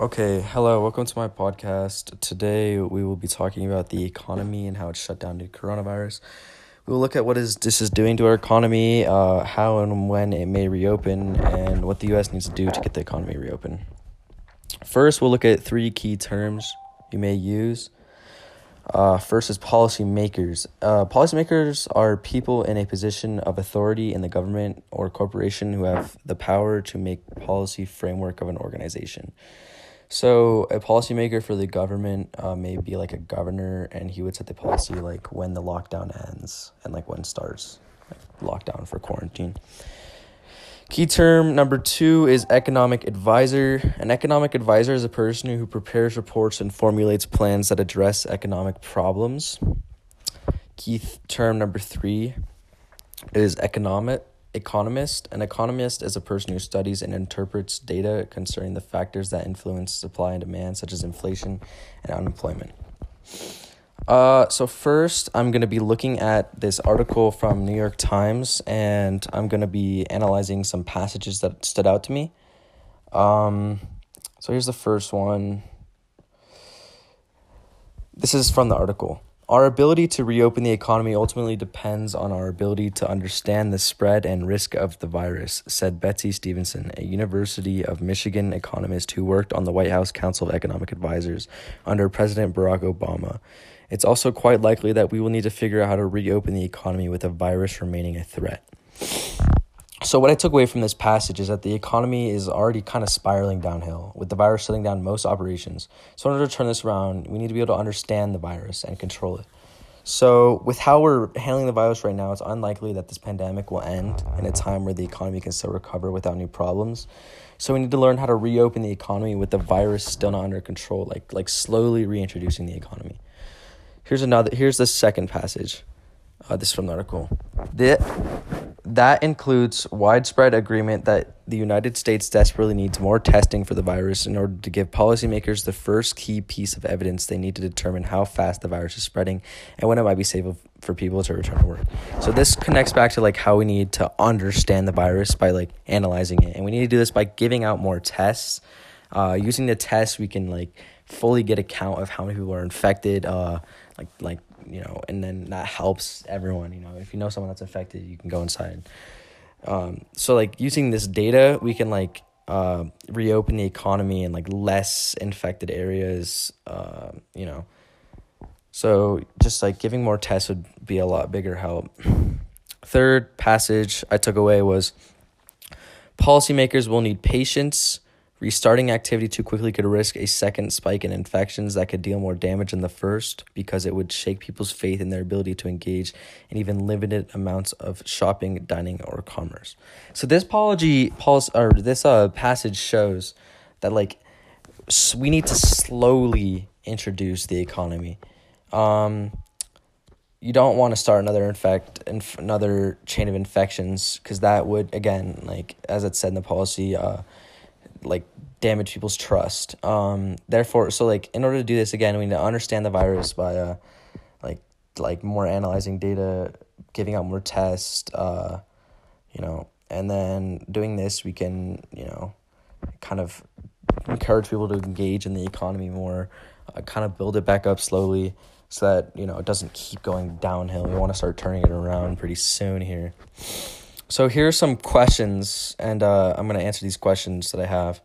Okay, 0.00 0.42
hello, 0.42 0.80
welcome 0.80 1.04
to 1.06 1.18
my 1.18 1.26
podcast. 1.26 2.20
Today 2.20 2.78
we 2.78 3.02
will 3.02 3.16
be 3.16 3.26
talking 3.26 3.66
about 3.66 3.88
the 3.88 4.04
economy 4.04 4.68
and 4.68 4.76
how 4.76 4.90
it's 4.90 5.02
shut 5.02 5.18
down 5.18 5.38
due 5.38 5.48
to 5.48 5.50
coronavirus. 5.50 6.20
We 6.86 6.92
will 6.92 7.00
look 7.00 7.16
at 7.16 7.26
what 7.26 7.36
is 7.36 7.56
this 7.56 7.80
is 7.80 7.90
doing 7.90 8.16
to 8.18 8.26
our 8.26 8.34
economy, 8.34 9.04
uh, 9.04 9.42
how 9.42 9.80
and 9.80 10.08
when 10.08 10.32
it 10.32 10.46
may 10.46 10.68
reopen, 10.68 11.34
and 11.40 11.84
what 11.84 11.98
the 11.98 12.06
U.S. 12.10 12.32
needs 12.32 12.48
to 12.48 12.54
do 12.54 12.70
to 12.70 12.80
get 12.80 12.94
the 12.94 13.00
economy 13.00 13.36
reopen. 13.36 13.80
First, 14.86 15.20
we'll 15.20 15.32
look 15.32 15.44
at 15.44 15.64
three 15.64 15.90
key 15.90 16.16
terms 16.16 16.72
you 17.10 17.18
may 17.18 17.34
use. 17.34 17.90
Uh, 18.94 19.18
first 19.18 19.50
is 19.50 19.58
policymakers. 19.58 20.68
Uh, 20.80 21.06
policymakers 21.06 21.88
are 21.96 22.16
people 22.16 22.62
in 22.62 22.76
a 22.76 22.86
position 22.86 23.40
of 23.40 23.58
authority 23.58 24.14
in 24.14 24.20
the 24.20 24.28
government 24.28 24.84
or 24.92 25.10
corporation 25.10 25.72
who 25.72 25.82
have 25.82 26.16
the 26.24 26.36
power 26.36 26.80
to 26.82 26.98
make 26.98 27.26
policy 27.40 27.84
framework 27.84 28.40
of 28.40 28.48
an 28.48 28.56
organization. 28.58 29.32
So 30.08 30.66
a 30.70 30.80
policymaker 30.80 31.42
for 31.42 31.54
the 31.54 31.66
government 31.66 32.34
uh, 32.38 32.56
may 32.56 32.78
be 32.78 32.96
like 32.96 33.12
a 33.12 33.18
governor, 33.18 33.88
and 33.92 34.10
he 34.10 34.22
would 34.22 34.36
set 34.36 34.46
the 34.46 34.54
policy 34.54 34.94
like 34.94 35.32
when 35.32 35.52
the 35.52 35.62
lockdown 35.62 36.28
ends 36.28 36.72
and 36.82 36.94
like 36.94 37.08
when 37.08 37.24
starts 37.24 37.78
like 38.10 38.20
lockdown 38.40 38.88
for 38.88 38.98
quarantine. 38.98 39.54
Key 40.88 41.04
term 41.04 41.54
number 41.54 41.76
two 41.76 42.26
is 42.26 42.46
economic 42.48 43.06
advisor. 43.06 43.94
An 43.98 44.10
economic 44.10 44.54
advisor 44.54 44.94
is 44.94 45.04
a 45.04 45.08
person 45.10 45.50
who 45.58 45.66
prepares 45.66 46.16
reports 46.16 46.62
and 46.62 46.74
formulates 46.74 47.26
plans 47.26 47.68
that 47.68 47.78
address 47.78 48.24
economic 48.24 48.80
problems. 48.80 49.60
Key 50.76 51.00
th- 51.00 51.18
term 51.28 51.58
number 51.58 51.78
three 51.78 52.34
is 53.34 53.56
economic 53.56 54.24
economist. 54.58 55.26
An 55.32 55.40
economist 55.40 56.02
is 56.02 56.14
a 56.14 56.20
person 56.20 56.52
who 56.52 56.58
studies 56.58 57.00
and 57.00 57.14
interprets 57.14 57.78
data 57.78 58.28
concerning 58.30 58.74
the 58.74 58.82
factors 58.82 59.30
that 59.30 59.46
influence 59.46 59.94
supply 59.94 60.32
and 60.32 60.40
demand, 60.42 60.76
such 60.76 60.92
as 60.92 61.02
inflation 61.02 61.60
and 62.04 62.12
unemployment. 62.12 62.72
Uh, 64.06 64.48
so 64.48 64.66
first, 64.66 65.28
I'm 65.34 65.50
gonna 65.50 65.66
be 65.66 65.78
looking 65.78 66.18
at 66.18 66.60
this 66.60 66.80
article 66.80 67.30
from 67.30 67.64
New 67.64 67.74
York 67.74 67.96
Times, 67.96 68.60
and 68.66 69.26
I'm 69.32 69.48
gonna 69.48 69.66
be 69.66 70.04
analyzing 70.10 70.64
some 70.64 70.84
passages 70.84 71.40
that 71.40 71.64
stood 71.64 71.86
out 71.86 72.04
to 72.04 72.12
me. 72.12 72.32
Um, 73.12 73.80
so 74.40 74.52
here's 74.52 74.66
the 74.66 74.72
first 74.72 75.12
one. 75.12 75.62
This 78.14 78.34
is 78.34 78.50
from 78.50 78.68
the 78.68 78.76
article. 78.76 79.22
Our 79.50 79.64
ability 79.64 80.08
to 80.08 80.26
reopen 80.26 80.62
the 80.62 80.72
economy 80.72 81.14
ultimately 81.14 81.56
depends 81.56 82.14
on 82.14 82.32
our 82.32 82.48
ability 82.48 82.90
to 82.90 83.08
understand 83.08 83.72
the 83.72 83.78
spread 83.78 84.26
and 84.26 84.46
risk 84.46 84.74
of 84.74 84.98
the 84.98 85.06
virus, 85.06 85.62
said 85.66 86.00
Betsey 86.00 86.32
Stevenson, 86.32 86.90
a 86.98 87.04
University 87.04 87.82
of 87.82 88.02
Michigan 88.02 88.52
economist 88.52 89.12
who 89.12 89.24
worked 89.24 89.54
on 89.54 89.64
the 89.64 89.72
White 89.72 89.90
House 89.90 90.12
Council 90.12 90.50
of 90.50 90.54
Economic 90.54 90.92
Advisors 90.92 91.48
under 91.86 92.10
President 92.10 92.54
Barack 92.54 92.80
Obama. 92.80 93.40
It's 93.88 94.04
also 94.04 94.32
quite 94.32 94.60
likely 94.60 94.92
that 94.92 95.10
we 95.10 95.18
will 95.18 95.30
need 95.30 95.44
to 95.44 95.50
figure 95.50 95.80
out 95.80 95.88
how 95.88 95.96
to 95.96 96.04
reopen 96.04 96.52
the 96.52 96.64
economy 96.64 97.08
with 97.08 97.22
the 97.22 97.30
virus 97.30 97.80
remaining 97.80 98.18
a 98.18 98.24
threat. 98.24 98.68
So, 100.04 100.20
what 100.20 100.30
I 100.30 100.36
took 100.36 100.52
away 100.52 100.66
from 100.66 100.80
this 100.80 100.94
passage 100.94 101.40
is 101.40 101.48
that 101.48 101.62
the 101.62 101.74
economy 101.74 102.30
is 102.30 102.48
already 102.48 102.82
kind 102.82 103.02
of 103.02 103.08
spiraling 103.08 103.58
downhill, 103.58 104.12
with 104.14 104.28
the 104.28 104.36
virus 104.36 104.64
shutting 104.64 104.84
down 104.84 105.02
most 105.02 105.26
operations. 105.26 105.88
So, 106.14 106.30
in 106.30 106.34
order 106.34 106.46
to 106.46 106.56
turn 106.56 106.68
this 106.68 106.84
around, 106.84 107.26
we 107.26 107.36
need 107.36 107.48
to 107.48 107.54
be 107.54 107.60
able 107.60 107.74
to 107.74 107.80
understand 107.80 108.32
the 108.32 108.38
virus 108.38 108.84
and 108.84 108.96
control 108.96 109.38
it. 109.38 109.46
So, 110.04 110.62
with 110.64 110.78
how 110.78 111.00
we're 111.00 111.36
handling 111.36 111.66
the 111.66 111.72
virus 111.72 112.04
right 112.04 112.14
now, 112.14 112.30
it's 112.30 112.42
unlikely 112.46 112.92
that 112.92 113.08
this 113.08 113.18
pandemic 113.18 113.72
will 113.72 113.80
end 113.82 114.22
in 114.38 114.46
a 114.46 114.52
time 114.52 114.84
where 114.84 114.94
the 114.94 115.04
economy 115.04 115.40
can 115.40 115.50
still 115.50 115.70
recover 115.70 116.12
without 116.12 116.36
new 116.36 116.46
problems. 116.46 117.08
So, 117.58 117.74
we 117.74 117.80
need 117.80 117.90
to 117.90 117.98
learn 117.98 118.18
how 118.18 118.26
to 118.26 118.36
reopen 118.36 118.82
the 118.82 118.92
economy 118.92 119.34
with 119.34 119.50
the 119.50 119.58
virus 119.58 120.04
still 120.04 120.30
not 120.30 120.44
under 120.44 120.60
control, 120.60 121.06
like 121.06 121.32
like 121.32 121.48
slowly 121.48 122.06
reintroducing 122.06 122.66
the 122.66 122.74
economy. 122.76 123.18
Here's 124.04 124.22
another. 124.22 124.54
Here's 124.54 124.76
the 124.76 124.86
second 124.86 125.28
passage. 125.28 125.82
Uh, 126.48 126.56
this 126.56 126.68
is 126.68 126.74
from 126.74 126.86
the 126.86 126.92
article. 126.92 127.28
That, 127.74 128.00
that 128.94 129.22
includes 129.22 129.86
widespread 129.90 130.54
agreement 130.54 131.04
that 131.04 131.36
the 131.46 131.56
United 131.56 131.96
States 131.96 132.28
desperately 132.28 132.74
needs 132.74 132.98
more 132.98 133.18
testing 133.18 133.64
for 133.64 133.74
the 133.74 133.82
virus 133.82 134.26
in 134.26 134.36
order 134.36 134.56
to 134.62 134.70
give 134.70 134.90
policymakers 134.90 135.64
the 135.64 135.72
first 135.72 136.16
key 136.16 136.40
piece 136.40 136.76
of 136.76 136.84
evidence 136.84 137.26
they 137.26 137.38
need 137.38 137.54
to 137.56 137.62
determine 137.62 138.04
how 138.04 138.24
fast 138.24 138.60
the 138.60 138.68
virus 138.68 138.96
is 138.96 139.02
spreading 139.02 139.42
and 139.78 139.88
when 139.88 139.98
it 139.98 140.02
might 140.02 140.16
be 140.16 140.24
safe 140.24 140.44
for 140.80 140.94
people 140.94 141.22
to 141.22 141.34
return 141.34 141.58
to 141.58 141.66
work. 141.66 141.80
So 142.20 142.32
this 142.32 142.56
connects 142.56 142.92
back 142.92 143.12
to 143.12 143.20
like 143.20 143.36
how 143.36 143.56
we 143.56 143.64
need 143.64 143.92
to 143.92 144.10
understand 144.18 144.88
the 144.88 144.92
virus 144.92 145.34
by 145.34 145.50
like 145.50 145.70
analyzing 145.86 146.42
it, 146.42 146.56
and 146.56 146.64
we 146.64 146.70
need 146.70 146.80
to 146.80 146.86
do 146.86 146.98
this 146.98 147.10
by 147.10 147.24
giving 147.24 147.64
out 147.64 147.80
more 147.80 148.00
tests. 148.00 148.60
Uh, 149.10 149.38
using 149.40 149.66
the 149.66 149.76
tests, 149.76 150.18
we 150.18 150.28
can 150.28 150.50
like 150.50 150.70
fully 151.06 151.42
get 151.42 151.58
a 151.58 151.62
count 151.62 152.00
of 152.00 152.10
how 152.10 152.24
many 152.24 152.38
people 152.38 152.54
are 152.54 152.62
infected. 152.62 153.26
Uh, 153.26 153.60
like 153.96 154.08
like 154.20 154.38
you 154.70 154.80
know, 154.80 155.00
and 155.08 155.22
then 155.22 155.46
that 155.46 155.66
helps 155.66 156.24
everyone. 156.28 156.72
You 156.72 156.80
know, 156.80 156.96
if 156.98 157.12
you 157.12 157.18
know 157.18 157.28
someone 157.28 157.48
that's 157.48 157.62
affected, 157.62 158.02
you 158.02 158.16
can 158.16 158.28
go 158.28 158.42
inside. 158.42 158.88
Um, 159.66 160.04
so 160.12 160.34
like 160.34 160.60
using 160.60 160.90
this 160.90 161.06
data, 161.06 161.58
we 161.60 161.74
can 161.74 161.90
like 161.90 162.22
uh, 162.46 162.84
reopen 163.08 163.56
the 163.56 163.64
economy 163.64 164.24
in 164.24 164.32
like 164.32 164.46
less 164.50 165.14
infected 165.20 165.70
areas. 165.70 166.52
Uh, 166.66 167.12
you 167.34 167.46
know, 167.46 167.66
so 168.70 169.20
just 169.42 169.62
like 169.62 169.78
giving 169.78 170.02
more 170.02 170.18
tests 170.18 170.48
would 170.48 170.64
be 170.84 170.98
a 170.98 171.06
lot 171.06 171.32
bigger 171.32 171.56
help. 171.56 171.90
Third 172.82 173.36
passage 173.36 174.04
I 174.10 174.16
took 174.16 174.36
away 174.36 174.62
was 174.62 174.92
policymakers 176.16 176.88
will 176.88 177.00
need 177.00 177.22
patience 177.22 178.00
Restarting 178.40 178.90
activity 178.92 179.26
too 179.26 179.42
quickly 179.42 179.72
could 179.72 179.84
risk 179.84 180.16
a 180.16 180.26
second 180.26 180.72
spike 180.72 181.04
in 181.04 181.10
infections 181.10 181.74
that 181.74 181.88
could 181.88 182.02
deal 182.02 182.20
more 182.20 182.34
damage 182.34 182.70
than 182.70 182.82
the 182.82 182.88
first 182.88 183.44
because 183.52 183.84
it 183.84 183.96
would 183.96 184.12
shake 184.12 184.38
people's 184.38 184.70
faith 184.70 185.00
in 185.00 185.08
their 185.08 185.22
ability 185.22 185.56
to 185.56 185.68
engage 185.68 186.14
in 186.48 186.56
even 186.56 186.86
limited 186.86 187.28
amounts 187.34 187.72
of 187.74 188.00
shopping, 188.06 188.64
dining, 188.64 189.00
or 189.02 189.22
commerce. 189.22 189.74
So 190.12 190.26
this 190.26 190.44
apology, 190.44 191.10
Paul's, 191.10 191.48
or 191.52 191.72
this 191.72 192.04
uh, 192.04 192.28
passage 192.28 192.76
shows 192.76 193.34
that 193.80 193.92
like 193.92 194.20
we 195.16 195.30
need 195.30 195.46
to 195.46 195.54
slowly 195.56 196.68
introduce 196.84 197.46
the 197.46 197.60
economy. 197.60 198.18
Um, 198.72 199.32
you 200.40 200.52
don't 200.52 200.76
want 200.76 200.92
to 200.92 200.96
start 200.96 201.20
another 201.20 201.48
infect 201.48 202.04
inf- 202.06 202.38
another 202.38 202.98
chain 203.06 203.28
of 203.28 203.34
infections 203.34 204.20
because 204.22 204.40
that 204.40 204.66
would 204.66 204.94
again 204.94 205.42
like 205.42 205.74
as 205.88 206.04
it 206.04 206.14
said 206.14 206.28
in 206.28 206.34
the 206.34 206.42
policy 206.42 206.94
uh, 206.94 207.22
like 208.02 208.24
damage 208.60 208.92
people's 208.92 209.16
trust. 209.16 209.82
Um, 209.84 210.36
therefore, 210.48 210.90
so 210.90 211.06
like 211.06 211.30
in 211.34 211.44
order 211.44 211.58
to 211.58 211.64
do 211.64 211.76
this 211.76 211.92
again, 211.92 212.18
we 212.18 212.26
need 212.26 212.34
to 212.34 212.42
understand 212.42 212.84
the 212.84 212.90
virus 212.90 213.32
by 213.32 213.56
uh, 213.56 213.76
like 214.42 214.60
like 214.98 215.22
more 215.22 215.46
analyzing 215.46 215.98
data, 215.98 216.52
giving 216.92 217.14
out 217.14 217.24
more 217.24 217.40
tests, 217.40 218.12
uh, 218.14 218.60
you 219.32 219.42
know, 219.42 219.68
and 219.90 220.10
then 220.10 220.64
doing 220.70 220.96
this, 220.96 221.24
we 221.24 221.32
can 221.32 221.82
you 221.92 222.04
know, 222.04 222.34
kind 223.00 223.20
of 223.20 223.42
encourage 224.08 224.48
people 224.50 224.68
to 224.68 224.74
engage 224.74 225.26
in 225.26 225.34
the 225.34 225.44
economy 225.44 225.88
more, 225.88 226.28
uh, 226.74 226.80
kind 226.82 227.04
of 227.04 227.16
build 227.16 227.36
it 227.36 227.44
back 227.44 227.66
up 227.66 227.80
slowly. 227.80 228.34
So 228.70 228.84
that 228.84 229.18
you 229.18 229.24
know 229.24 229.38
it 229.38 229.46
doesn't 229.46 229.72
keep 229.72 230.02
going 230.02 230.36
downhill. 230.36 230.84
We 230.84 230.94
want 230.94 231.10
to 231.10 231.16
start 231.16 231.38
turning 231.38 231.62
it 231.62 231.70
around 231.70 232.18
pretty 232.18 232.34
soon 232.34 232.82
here. 232.82 233.14
So 234.10 234.28
here 234.28 234.48
are 234.48 234.52
some 234.52 234.76
questions, 234.76 235.76
and 235.78 236.02
uh, 236.02 236.34
I'm 236.38 236.46
gonna 236.46 236.60
answer 236.60 236.82
these 236.82 236.96
questions 236.96 237.52
that 237.52 237.60
I 237.60 237.66
have. 237.66 238.00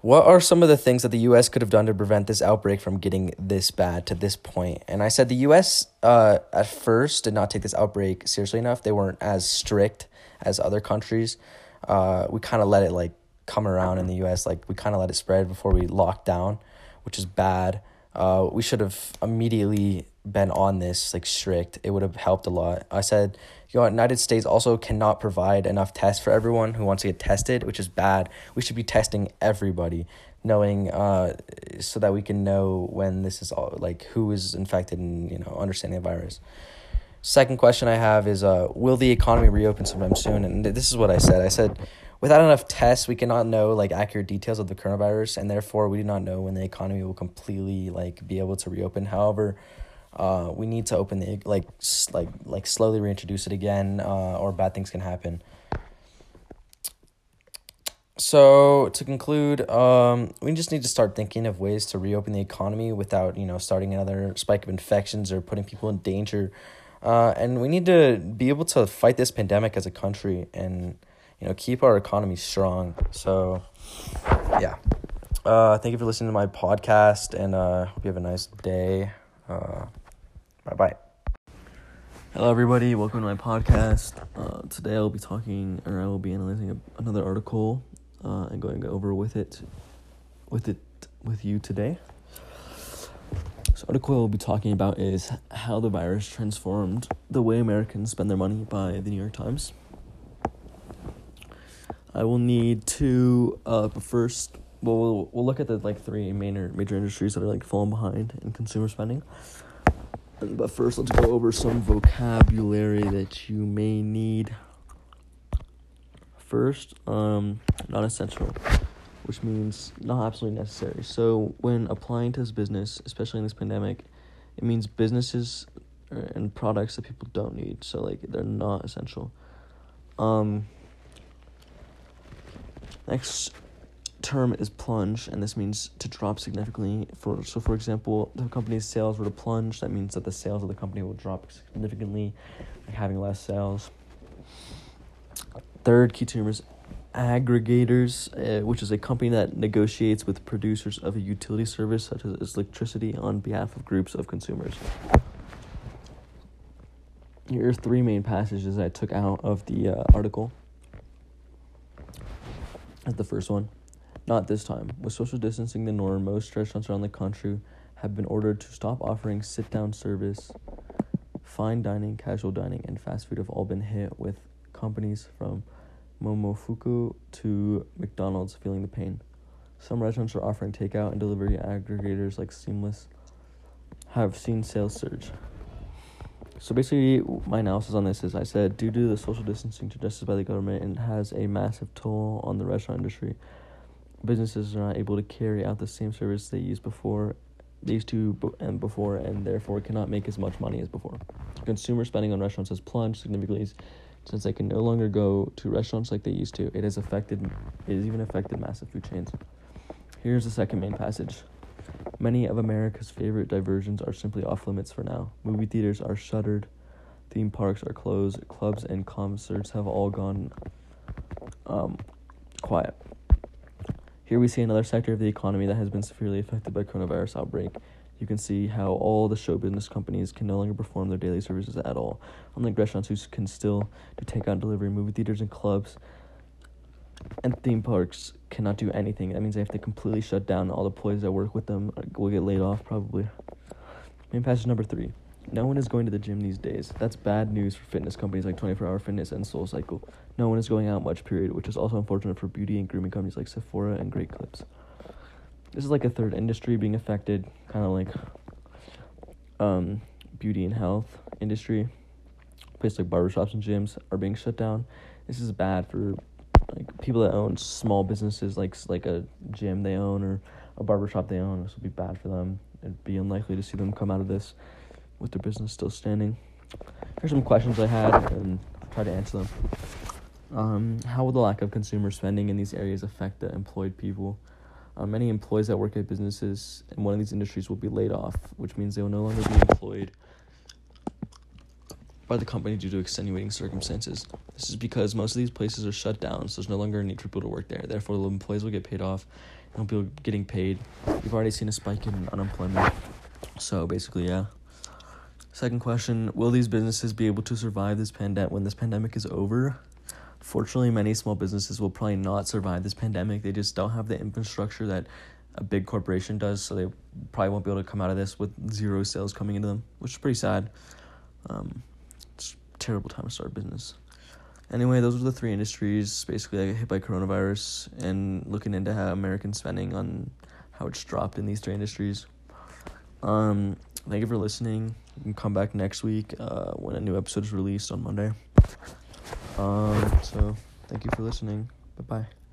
What 0.00 0.24
are 0.24 0.40
some 0.40 0.62
of 0.62 0.70
the 0.70 0.78
things 0.78 1.02
that 1.02 1.10
the 1.10 1.18
U.S. 1.18 1.50
could 1.50 1.60
have 1.60 1.70
done 1.70 1.84
to 1.86 1.94
prevent 1.94 2.26
this 2.26 2.40
outbreak 2.40 2.80
from 2.80 2.98
getting 2.98 3.34
this 3.38 3.70
bad 3.70 4.06
to 4.06 4.14
this 4.14 4.34
point? 4.34 4.82
And 4.88 5.02
I 5.02 5.08
said 5.08 5.28
the 5.28 5.34
U.S. 5.36 5.88
Uh, 6.02 6.38
at 6.54 6.66
first 6.66 7.24
did 7.24 7.34
not 7.34 7.50
take 7.50 7.62
this 7.62 7.74
outbreak 7.74 8.26
seriously 8.26 8.58
enough. 8.58 8.82
They 8.82 8.92
weren't 8.92 9.18
as 9.20 9.46
strict 9.46 10.06
as 10.40 10.58
other 10.58 10.80
countries. 10.80 11.36
Uh, 11.86 12.26
we 12.30 12.40
kind 12.40 12.62
of 12.62 12.68
let 12.68 12.82
it 12.82 12.92
like 12.92 13.12
come 13.44 13.68
around 13.68 13.98
in 13.98 14.06
the 14.06 14.14
U.S. 14.16 14.46
Like 14.46 14.66
we 14.68 14.74
kind 14.74 14.94
of 14.94 15.00
let 15.00 15.10
it 15.10 15.14
spread 15.14 15.48
before 15.48 15.72
we 15.72 15.86
locked 15.86 16.24
down, 16.24 16.60
which 17.02 17.18
is 17.18 17.26
bad. 17.26 17.82
Uh, 18.14 18.48
we 18.50 18.62
should 18.62 18.80
have 18.80 19.12
immediately 19.20 20.06
been 20.30 20.50
on 20.50 20.78
this 20.78 21.14
like 21.14 21.26
strict. 21.26 21.78
It 21.82 21.90
would 21.90 22.02
have 22.02 22.16
helped 22.16 22.46
a 22.46 22.50
lot. 22.50 22.86
I 22.90 23.00
said 23.00 23.38
you 23.70 23.80
know, 23.80 23.86
United 23.86 24.18
States 24.18 24.46
also 24.46 24.76
cannot 24.76 25.20
provide 25.20 25.66
enough 25.66 25.92
tests 25.92 26.22
for 26.22 26.30
everyone 26.30 26.74
who 26.74 26.84
wants 26.84 27.02
to 27.02 27.08
get 27.08 27.18
tested, 27.18 27.62
which 27.64 27.80
is 27.80 27.88
bad. 27.88 28.28
We 28.54 28.62
should 28.62 28.76
be 28.76 28.84
testing 28.84 29.32
everybody, 29.40 30.06
knowing 30.44 30.90
uh, 30.90 31.36
so 31.80 32.00
that 32.00 32.12
we 32.12 32.22
can 32.22 32.44
know 32.44 32.88
when 32.90 33.22
this 33.22 33.42
is 33.42 33.52
all 33.52 33.76
like 33.78 34.04
who 34.04 34.30
is 34.32 34.54
infected 34.54 34.98
and 34.98 35.30
you 35.30 35.38
know 35.38 35.56
understanding 35.58 36.00
the 36.00 36.08
virus. 36.08 36.40
Second 37.22 37.56
question 37.56 37.88
I 37.88 37.96
have 37.96 38.28
is 38.28 38.44
uh, 38.44 38.68
will 38.74 38.96
the 38.96 39.10
economy 39.10 39.48
reopen 39.48 39.84
sometime 39.84 40.14
soon? 40.14 40.44
And 40.44 40.64
this 40.64 40.90
is 40.90 40.96
what 40.96 41.10
I 41.10 41.18
said. 41.18 41.42
I 41.42 41.48
said 41.48 41.78
without 42.20 42.40
enough 42.40 42.68
tests, 42.68 43.08
we 43.08 43.16
cannot 43.16 43.46
know 43.46 43.74
like 43.74 43.92
accurate 43.92 44.28
details 44.28 44.58
of 44.58 44.68
the 44.68 44.74
coronavirus, 44.74 45.38
and 45.38 45.50
therefore 45.50 45.88
we 45.88 45.98
do 45.98 46.04
not 46.04 46.22
know 46.22 46.40
when 46.40 46.54
the 46.54 46.64
economy 46.64 47.02
will 47.02 47.14
completely 47.14 47.90
like 47.90 48.26
be 48.26 48.38
able 48.38 48.56
to 48.56 48.70
reopen. 48.70 49.06
However, 49.06 49.56
uh, 50.16 50.50
we 50.54 50.66
need 50.66 50.86
to 50.86 50.96
open 50.96 51.20
the 51.20 51.40
like 51.44 51.68
like 52.12 52.28
like 52.44 52.66
slowly 52.66 53.00
reintroduce 53.00 53.46
it 53.46 53.52
again, 53.52 54.00
uh, 54.00 54.38
or 54.38 54.52
bad 54.52 54.74
things 54.74 54.90
can 54.90 55.00
happen. 55.00 55.42
so 58.18 58.88
to 58.94 59.04
conclude, 59.04 59.68
um, 59.68 60.32
we 60.40 60.52
just 60.52 60.72
need 60.72 60.82
to 60.82 60.88
start 60.88 61.14
thinking 61.14 61.46
of 61.46 61.60
ways 61.60 61.84
to 61.86 61.98
reopen 61.98 62.32
the 62.32 62.40
economy 62.40 62.92
without 62.92 63.36
you 63.36 63.44
know 63.44 63.58
starting 63.58 63.92
another 63.92 64.32
spike 64.36 64.64
of 64.64 64.70
infections 64.70 65.30
or 65.30 65.40
putting 65.40 65.64
people 65.64 65.88
in 65.88 65.98
danger. 65.98 66.50
Uh, 67.02 67.34
and 67.36 67.60
we 67.60 67.68
need 67.68 67.84
to 67.86 68.16
be 68.16 68.48
able 68.48 68.64
to 68.64 68.86
fight 68.86 69.16
this 69.16 69.30
pandemic 69.30 69.76
as 69.76 69.84
a 69.84 69.90
country 69.90 70.46
and 70.54 70.98
you 71.40 71.46
know 71.46 71.54
keep 71.54 71.82
our 71.82 71.96
economy 71.96 72.36
strong. 72.36 72.94
So, 73.10 73.62
yeah. 74.60 74.76
Uh, 75.44 75.78
thank 75.78 75.92
you 75.92 75.98
for 75.98 76.06
listening 76.06 76.28
to 76.28 76.32
my 76.32 76.46
podcast, 76.46 77.32
and 77.32 77.54
uh, 77.54 77.84
hope 77.84 78.04
you 78.04 78.08
have 78.08 78.16
a 78.16 78.20
nice 78.20 78.46
day. 78.46 79.12
Uh, 79.48 79.86
bye 80.66 80.74
bye. 80.74 80.96
Hello, 82.34 82.50
everybody. 82.50 82.96
Welcome 82.96 83.20
to 83.20 83.26
my 83.26 83.36
podcast. 83.36 84.14
Uh, 84.34 84.62
today, 84.68 84.96
I'll 84.96 85.08
be 85.08 85.20
talking, 85.20 85.80
or 85.86 86.00
I 86.00 86.06
will 86.06 86.18
be 86.18 86.32
analyzing 86.32 86.70
a, 86.72 86.76
another 87.00 87.24
article 87.24 87.84
uh, 88.24 88.48
and 88.50 88.60
going 88.60 88.84
over 88.84 89.14
with 89.14 89.36
it, 89.36 89.62
with 90.50 90.68
it, 90.68 90.78
with 91.22 91.44
you 91.44 91.60
today. 91.60 91.98
So, 93.76 93.86
article 93.88 94.16
I 94.16 94.18
will 94.18 94.28
be 94.28 94.38
talking 94.38 94.72
about 94.72 94.98
is 94.98 95.30
how 95.52 95.78
the 95.78 95.88
virus 95.88 96.28
transformed 96.28 97.06
the 97.30 97.42
way 97.42 97.60
Americans 97.60 98.10
spend 98.10 98.28
their 98.28 98.36
money 98.36 98.66
by 98.68 98.98
the 98.98 99.10
New 99.10 99.20
York 99.20 99.34
Times. 99.34 99.72
I 102.12 102.24
will 102.24 102.38
need 102.38 102.86
to, 102.86 103.60
uh, 103.66 103.88
first, 103.88 104.56
well, 104.82 104.98
we'll 104.98 105.28
we'll 105.30 105.46
look 105.46 105.60
at 105.60 105.68
the 105.68 105.76
like 105.78 106.02
three 106.02 106.32
major 106.32 106.72
major 106.74 106.96
industries 106.96 107.34
that 107.34 107.42
are 107.44 107.46
like 107.46 107.62
falling 107.62 107.90
behind 107.90 108.36
in 108.42 108.50
consumer 108.50 108.88
spending. 108.88 109.22
But 110.40 110.70
first, 110.70 110.98
let's 110.98 111.10
go 111.10 111.32
over 111.32 111.50
some 111.50 111.80
vocabulary 111.80 113.02
that 113.02 113.48
you 113.48 113.64
may 113.64 114.02
need. 114.02 114.54
First, 116.36 116.94
um, 117.06 117.60
non-essential, 117.88 118.54
which 119.24 119.42
means 119.42 119.92
not 120.00 120.26
absolutely 120.26 120.58
necessary. 120.60 121.02
So 121.02 121.54
when 121.58 121.86
applying 121.88 122.32
to 122.32 122.40
this 122.40 122.52
business, 122.52 123.00
especially 123.06 123.38
in 123.38 123.44
this 123.44 123.54
pandemic, 123.54 124.04
it 124.56 124.62
means 124.62 124.86
businesses 124.86 125.66
and 126.10 126.54
products 126.54 126.96
that 126.96 127.02
people 127.02 127.28
don't 127.32 127.56
need. 127.56 127.82
So 127.82 128.00
like 128.00 128.20
they're 128.22 128.44
not 128.44 128.84
essential. 128.84 129.32
Um. 130.18 130.66
Next 133.08 133.52
term 134.26 134.56
is 134.58 134.68
plunge, 134.68 135.28
and 135.28 135.40
this 135.40 135.56
means 135.56 135.90
to 136.00 136.08
drop 136.08 136.40
significantly. 136.40 137.06
For 137.16 137.44
so, 137.44 137.60
for 137.60 137.74
example, 137.76 138.32
the 138.34 138.48
company's 138.48 138.84
sales 138.84 139.18
were 139.18 139.24
to 139.24 139.30
plunge. 139.30 139.78
That 139.80 139.92
means 139.92 140.14
that 140.14 140.24
the 140.24 140.32
sales 140.32 140.62
of 140.62 140.68
the 140.68 140.74
company 140.74 141.04
will 141.04 141.14
drop 141.14 141.52
significantly, 141.52 142.32
like 142.86 142.96
having 142.96 143.20
less 143.20 143.38
sales. 143.38 143.92
Third 145.84 146.12
key 146.12 146.24
term 146.24 146.48
is 146.48 146.64
aggregators, 147.14 148.28
uh, 148.36 148.66
which 148.66 148.82
is 148.82 148.90
a 148.90 148.98
company 148.98 149.30
that 149.30 149.56
negotiates 149.56 150.26
with 150.26 150.44
producers 150.44 150.98
of 150.98 151.14
a 151.14 151.20
utility 151.20 151.64
service 151.64 152.04
such 152.04 152.24
as 152.24 152.56
electricity 152.56 153.16
on 153.16 153.38
behalf 153.38 153.76
of 153.76 153.84
groups 153.84 154.16
of 154.16 154.26
consumers. 154.26 154.74
Here 157.48 157.68
are 157.68 157.72
three 157.72 158.02
main 158.02 158.24
passages 158.24 158.76
I 158.76 158.88
took 158.88 159.12
out 159.12 159.40
of 159.44 159.66
the 159.66 159.90
uh, 159.90 160.02
article. 160.12 160.50
As 163.06 163.14
the 163.14 163.22
first 163.22 163.50
one. 163.50 163.68
Not 164.28 164.48
this 164.48 164.64
time. 164.64 164.90
With 165.00 165.12
social 165.12 165.38
distancing 165.38 165.84
the 165.84 165.92
norm, 165.92 166.24
most 166.24 166.56
restaurants 166.56 166.90
around 166.90 167.02
the 167.02 167.08
country 167.08 167.60
have 167.96 168.16
been 168.16 168.24
ordered 168.24 168.60
to 168.60 168.72
stop 168.72 169.00
offering 169.00 169.40
sit 169.40 169.70
down 169.70 169.92
service. 169.92 170.50
Fine 171.44 171.82
dining, 171.82 172.16
casual 172.16 172.50
dining, 172.50 172.84
and 172.88 173.00
fast 173.00 173.28
food 173.28 173.38
have 173.38 173.48
all 173.48 173.64
been 173.64 173.82
hit 173.82 174.18
with 174.18 174.40
companies 174.72 175.28
from 175.38 175.62
Momofuku 176.20 177.14
to 177.30 177.86
McDonald's 177.96 178.54
feeling 178.54 178.82
the 178.82 178.88
pain. 178.88 179.20
Some 179.78 180.02
restaurants 180.02 180.34
are 180.34 180.42
offering 180.42 180.72
takeout 180.72 181.12
and 181.12 181.20
delivery 181.20 181.56
aggregators 181.56 182.36
like 182.36 182.50
Seamless 182.50 183.06
have 184.08 184.36
seen 184.36 184.64
sales 184.64 184.94
surge. 184.94 185.30
So 186.58 186.74
basically, 186.74 187.22
my 187.46 187.60
analysis 187.60 187.94
on 187.94 188.04
this 188.04 188.24
is 188.24 188.34
I 188.34 188.42
said, 188.42 188.76
due 188.76 188.90
to 188.90 189.08
the 189.08 189.16
social 189.16 189.44
distancing 189.44 189.88
suggested 189.88 190.26
by 190.26 190.34
the 190.34 190.42
government, 190.42 190.98
it 190.98 191.00
has 191.00 191.30
a 191.32 191.46
massive 191.46 191.94
toll 191.94 192.40
on 192.42 192.58
the 192.58 192.64
restaurant 192.64 192.98
industry 192.98 193.36
businesses 194.26 194.76
are 194.76 194.80
not 194.80 194.96
able 194.96 195.16
to 195.16 195.22
carry 195.22 195.64
out 195.64 195.78
the 195.78 195.86
same 195.86 196.12
service 196.12 196.48
they 196.48 196.58
used 196.58 196.82
before 196.82 197.36
these 197.82 198.04
two 198.04 198.36
and 198.60 198.80
before 198.80 199.16
and 199.16 199.44
therefore 199.44 199.80
cannot 199.80 200.08
make 200.08 200.28
as 200.28 200.38
much 200.38 200.58
money 200.60 200.80
as 200.80 200.88
before. 200.88 201.18
Consumer 201.64 202.04
spending 202.04 202.32
on 202.32 202.40
restaurants 202.40 202.68
has 202.68 202.80
plunged 202.80 203.20
significantly 203.22 203.66
since 204.24 204.42
they 204.42 204.52
can 204.52 204.68
no 204.68 204.80
longer 204.80 205.08
go 205.08 205.52
to 205.56 205.70
restaurants 205.70 206.10
like 206.10 206.22
they 206.22 206.32
used 206.32 206.54
to. 206.56 206.70
It 206.76 206.84
has 206.84 206.96
affected 206.96 207.48
it 207.86 207.94
has 207.94 208.04
even 208.04 208.20
affected 208.20 208.60
massive 208.60 208.88
food 208.88 209.08
chains. 209.08 209.30
Here's 210.22 210.44
the 210.44 210.50
second 210.50 210.80
main 210.80 210.94
passage. 210.94 211.42
Many 212.18 212.46
of 212.46 212.58
America's 212.58 213.10
favorite 213.10 213.48
diversions 213.48 214.02
are 214.02 214.12
simply 214.12 214.42
off 214.42 214.66
limits 214.66 214.90
for 214.90 215.04
now. 215.04 215.30
Movie 215.44 215.66
theaters 215.66 216.00
are 216.00 216.16
shuttered, 216.16 216.66
theme 217.30 217.50
parks 217.50 217.82
are 217.84 217.92
closed, 217.92 218.46
clubs 218.48 218.82
and 218.84 219.06
concerts 219.06 219.70
have 219.70 219.86
all 219.86 220.10
gone 220.10 220.50
um, 221.66 221.98
quiet. 222.62 222.94
Here 224.26 224.40
we 224.40 224.48
see 224.48 224.60
another 224.60 224.82
sector 224.82 225.12
of 225.12 225.20
the 225.20 225.28
economy 225.28 225.66
that 225.66 225.76
has 225.76 225.88
been 225.88 226.02
severely 226.02 226.40
affected 226.40 226.74
by 226.74 226.82
coronavirus 226.82 227.36
outbreak. 227.36 227.70
You 228.18 228.26
can 228.26 228.38
see 228.38 228.66
how 228.66 228.88
all 228.94 229.28
the 229.28 229.36
show 229.36 229.56
business 229.56 229.88
companies 229.88 230.32
can 230.32 230.48
no 230.48 230.58
longer 230.58 230.74
perform 230.74 231.10
their 231.10 231.16
daily 231.16 231.40
services 231.40 231.76
at 231.76 231.96
all. 231.96 232.20
Unlike 232.56 232.76
restaurants 232.76 233.08
who 233.08 233.14
can 233.30 233.46
still 233.46 233.88
do 234.16 234.24
takeout 234.24 234.58
delivery, 234.58 234.90
movie 234.90 235.12
theaters 235.12 235.40
and 235.40 235.48
clubs 235.48 235.96
and 237.44 237.62
theme 237.62 237.82
parks 237.82 238.32
cannot 238.50 238.76
do 238.76 238.90
anything. 238.90 239.32
That 239.32 239.42
means 239.42 239.54
they 239.54 239.60
have 239.60 239.68
to 239.68 239.78
completely 239.78 240.22
shut 240.22 240.44
down. 240.44 240.72
All 240.72 240.82
the 240.82 240.90
employees 240.90 241.22
that 241.22 241.30
work 241.30 241.54
with 241.54 241.66
them 241.66 241.92
will 242.16 242.30
get 242.30 242.42
laid 242.42 242.60
off 242.60 242.84
probably. 242.84 243.28
Main 244.32 244.42
passage 244.42 244.66
number 244.66 244.82
three. 244.82 245.12
No 245.52 245.64
one 245.64 245.76
is 245.76 245.86
going 245.86 246.06
to 246.06 246.10
the 246.10 246.18
gym 246.18 246.40
these 246.40 246.58
days. 246.58 246.92
That's 246.98 247.14
bad 247.14 247.52
news 247.52 247.76
for 247.76 247.84
fitness 247.84 248.16
companies 248.16 248.44
like 248.44 248.56
24 248.56 248.86
Hour 248.86 248.98
Fitness 248.98 249.30
and 249.30 249.46
Soul 249.46 249.66
Cycle. 249.66 250.06
No 250.38 250.48
one 250.48 250.58
is 250.58 250.68
going 250.68 250.88
out 250.88 251.04
much, 251.04 251.24
period, 251.24 251.52
which 251.52 251.68
is 251.68 251.76
also 251.76 251.96
unfortunate 251.96 252.38
for 252.38 252.48
beauty 252.48 252.78
and 252.78 252.88
grooming 252.88 253.12
companies 253.12 253.36
like 253.36 253.46
Sephora 253.46 253.94
and 253.94 254.10
Great 254.10 254.30
Clips. 254.30 254.64
This 255.72 255.84
is 255.84 255.90
like 255.90 256.04
a 256.04 256.10
third 256.10 256.34
industry 256.34 256.76
being 256.76 256.94
affected, 256.94 257.46
kind 257.68 257.84
of 257.84 257.92
like 257.92 258.08
um, 259.60 260.00
beauty 260.38 260.64
and 260.64 260.74
health 260.74 261.18
industry. 261.40 261.88
Places 262.80 262.98
like 262.98 263.10
barbershops 263.10 263.54
and 263.54 263.62
gyms 263.62 263.96
are 264.10 264.18
being 264.18 264.34
shut 264.34 264.56
down. 264.56 264.84
This 265.28 265.38
is 265.38 265.52
bad 265.52 265.88
for 265.88 266.14
like 266.74 267.00
people 267.00 267.22
that 267.22 267.32
own 267.32 267.56
small 267.56 268.02
businesses, 268.02 268.56
like 268.56 268.76
like 268.88 269.06
a 269.06 269.24
gym 269.52 269.82
they 269.82 269.94
own 269.94 270.24
or 270.24 270.40
a 270.76 270.82
barbershop 270.82 271.28
they 271.28 271.38
own. 271.38 271.62
This 271.62 271.74
will 271.74 271.82
be 271.82 271.88
bad 271.88 272.20
for 272.20 272.28
them. 272.28 272.58
It'd 272.82 273.04
be 273.04 273.16
unlikely 273.16 273.56
to 273.56 273.62
see 273.62 273.76
them 273.76 273.92
come 273.92 274.10
out 274.10 274.20
of 274.20 274.28
this 274.28 274.54
with 275.18 275.32
their 275.32 275.40
business 275.40 275.72
still 275.72 275.90
standing. 275.90 276.36
Here's 277.20 277.30
some 277.30 277.42
questions 277.42 277.78
I 277.78 277.86
had 277.86 278.30
and 278.32 278.58
try 278.90 279.04
to 279.04 279.10
answer 279.10 279.38
them. 279.38 279.48
Um, 280.54 280.98
how 281.06 281.24
will 281.24 281.32
the 281.32 281.40
lack 281.40 281.62
of 281.62 281.70
consumer 281.70 282.10
spending 282.10 282.48
in 282.48 282.56
these 282.56 282.74
areas 282.74 283.02
affect 283.02 283.40
the 283.40 283.50
employed 283.52 283.96
people? 283.96 284.38
Uh, 284.96 285.06
many 285.06 285.28
employees 285.28 285.66
that 285.66 285.76
work 285.76 285.96
at 285.96 286.08
businesses 286.08 286.84
in 286.96 287.04
one 287.04 287.12
of 287.12 287.20
these 287.20 287.32
industries 287.32 287.68
will 287.68 287.76
be 287.76 287.88
laid 287.88 288.12
off, 288.12 288.36
which 288.56 288.76
means 288.76 288.94
they 288.94 289.02
will 289.02 289.08
no 289.08 289.22
longer 289.22 289.42
be 289.48 289.54
employed 289.54 290.10
by 292.28 292.36
the 292.36 292.44
company 292.44 292.76
due 292.76 292.90
to 292.90 292.98
extenuating 292.98 293.50
circumstances. 293.50 294.26
This 294.54 294.70
is 294.70 294.76
because 294.76 295.14
most 295.14 295.32
of 295.32 295.38
these 295.38 295.50
places 295.50 295.86
are 295.86 295.92
shut 295.92 296.18
down, 296.18 296.48
so 296.48 296.60
there's 296.60 296.68
no 296.68 296.76
longer 296.76 297.00
a 297.00 297.04
need 297.04 297.20
for 297.20 297.28
people 297.28 297.42
to 297.42 297.48
work 297.48 297.68
there. 297.68 297.84
Therefore, 297.86 298.16
the 298.16 298.24
employees 298.24 298.64
will 298.64 298.70
get 298.70 298.84
paid 298.84 299.02
off 299.02 299.26
and 299.76 299.88
people 299.88 300.08
getting 300.22 300.44
paid. 300.44 300.78
We've 301.06 301.34
already 301.34 301.50
seen 301.50 301.68
a 301.68 301.72
spike 301.72 302.06
in 302.06 302.28
unemployment. 302.32 302.92
So 303.58 303.86
basically, 303.86 304.26
yeah. 304.28 304.46
Second 305.56 305.80
question 305.80 306.30
Will 306.34 306.50
these 306.50 306.68
businesses 306.68 307.14
be 307.14 307.26
able 307.26 307.42
to 307.44 307.56
survive 307.56 307.96
this 307.96 308.12
pandemic 308.12 308.50
when 308.50 308.62
this 308.62 308.74
pandemic 308.74 309.16
is 309.16 309.24
over? 309.24 309.78
Fortunately, 310.38 310.90
many 310.90 311.14
small 311.14 311.34
businesses 311.34 311.80
will 311.80 311.88
probably 311.88 312.16
not 312.16 312.46
survive 312.46 312.82
this 312.82 312.92
pandemic. 312.92 313.40
They 313.40 313.52
just 313.52 313.74
don't 313.74 313.88
have 313.92 314.06
the 314.06 314.20
infrastructure 314.20 314.86
that 314.88 315.06
a 315.54 315.64
big 315.64 315.86
corporation 315.86 316.36
does, 316.36 316.60
so 316.60 316.74
they 316.74 316.86
probably 317.32 317.48
won't 317.48 317.64
be 317.64 317.70
able 317.70 317.82
to 317.82 317.88
come 317.88 318.02
out 318.02 318.10
of 318.10 318.18
this 318.18 318.38
with 318.38 318.52
zero 318.70 319.02
sales 319.02 319.32
coming 319.32 319.56
into 319.56 319.66
them, 319.66 319.82
which 319.98 320.12
is 320.12 320.18
pretty 320.18 320.34
sad. 320.34 320.68
Um, 321.48 321.82
it's 322.34 322.54
a 322.74 322.78
terrible 322.78 323.08
time 323.08 323.24
to 323.24 323.30
start 323.30 323.52
a 323.52 323.54
business. 323.54 323.94
Anyway, 324.70 325.00
those 325.00 325.14
are 325.14 325.24
the 325.24 325.32
three 325.32 325.54
industries 325.54 326.26
basically 326.26 326.74
hit 326.74 326.86
by 326.86 326.98
coronavirus 326.98 328.04
and 328.04 328.44
looking 328.46 328.74
into 328.74 328.92
how 328.92 329.06
American 329.10 329.54
spending 329.54 329.94
on 329.94 330.30
how 330.72 330.86
it's 330.86 331.02
dropped 331.02 331.38
in 331.38 331.46
these 331.46 331.60
three 331.60 331.72
industries. 331.72 332.26
Um, 333.22 333.78
thank 334.08 334.20
you 334.20 334.26
for 334.26 334.36
listening. 334.36 334.94
You 335.16 335.22
can 335.22 335.34
come 335.34 335.54
back 335.54 335.74
next 335.74 336.02
week 336.02 336.34
uh, 336.38 336.72
when 336.72 336.96
a 336.96 337.00
new 337.00 337.16
episode 337.16 337.44
is 337.44 337.52
released 337.52 337.90
on 337.92 338.02
Monday. 338.02 338.32
Um, 339.58 340.20
so 340.22 340.56
thank 340.88 341.04
you 341.04 341.10
for 341.16 341.22
listening. 341.22 341.70
Bye 341.96 342.04
bye. 342.20 342.45